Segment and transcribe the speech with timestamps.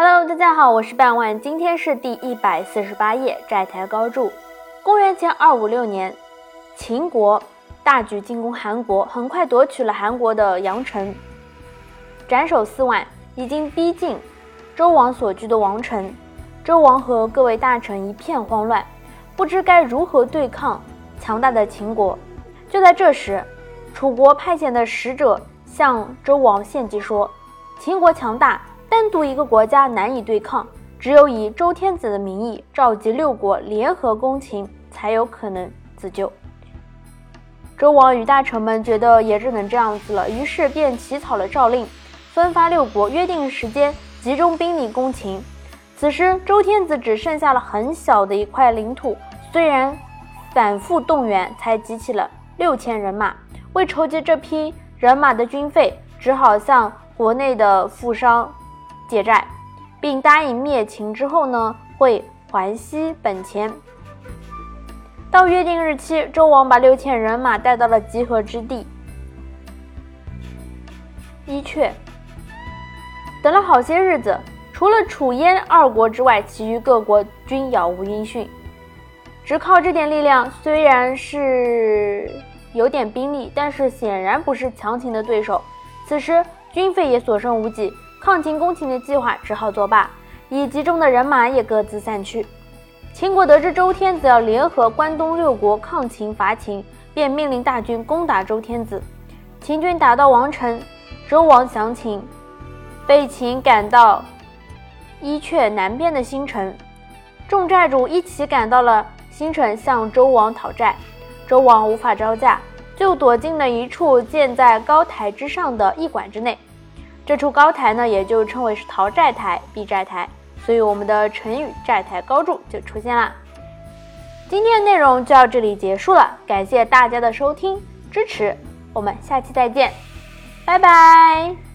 [0.00, 4.30] Hello，大家好，我是半万，今天是第一百四十八页，债台高筑。
[4.80, 6.14] 公元前二五六年，
[6.76, 7.42] 秦国
[7.82, 11.12] 大举进攻韩国，很快夺取了韩国的阳城，
[12.28, 14.16] 斩首四万，已经逼近
[14.76, 16.14] 周王所居的王城。
[16.62, 18.86] 周王和各位大臣一片慌乱，
[19.36, 20.80] 不知该如何对抗
[21.18, 22.16] 强大的秦国。
[22.70, 23.42] 就在这时，
[23.92, 27.28] 楚国派遣的使者向周王献计说
[27.82, 30.66] ：“秦国强大。”单独一个国家难以对抗，
[30.98, 36.32] 只有以周天子的名义召集六国联合攻秦，才有可能自救。
[37.76, 41.86] 周王与大臣们觉得也只能这样子了，于是便起草了诏令，
[42.32, 45.42] 分发六国，约定时间集中兵力攻秦。
[45.96, 49.16] 此时，周天子只剩下了很小的一块领土，
[49.52, 49.96] 虽然
[50.52, 53.34] 反复动员，才集齐了六千人马。
[53.74, 58.52] 为筹集这批人马的军费，只好向国内的富商。
[59.08, 59.46] 借债，
[60.00, 63.72] 并答应灭秦之后呢，会还息本钱。
[65.30, 68.86] 到约定日期，周王把六千人马带到了集合之地
[71.46, 71.90] 伊阙。
[73.42, 74.38] 等了好些日子，
[74.72, 78.48] 除了楚燕二国之外，其余各国均杳无音讯。
[79.44, 82.30] 只靠这点力量，虽然是
[82.74, 85.62] 有点兵力，但是显然不是强秦的对手。
[86.06, 87.92] 此时军费也所剩无几。
[88.20, 90.10] 抗秦攻秦的计划只好作罢，
[90.48, 92.44] 已集中的人马也各自散去。
[93.14, 99.02] 秦国得知周天子要联合关东六国抗秦伐秦，便命令大军攻打周天子。
[99.60, 100.80] 秦军打到王城，
[101.28, 102.22] 周王降秦，
[103.06, 104.22] 被秦赶到
[105.20, 106.74] 伊阙南边的新城，
[107.48, 110.94] 众寨主一起赶到了新城向周王讨债。
[111.46, 112.60] 周王无法招架，
[112.96, 116.58] 就躲进了一处建在高台之上的驿馆之内。
[117.28, 120.26] 这处高台呢，也就称为是讨债台、避债台，
[120.64, 123.30] 所以我们的成语“债台高筑”就出现了。
[124.48, 127.78] 今天的内容就到这里结束了，感谢大家的收听
[128.10, 128.56] 支持，
[128.94, 129.92] 我们下期再见，
[130.64, 131.67] 拜拜。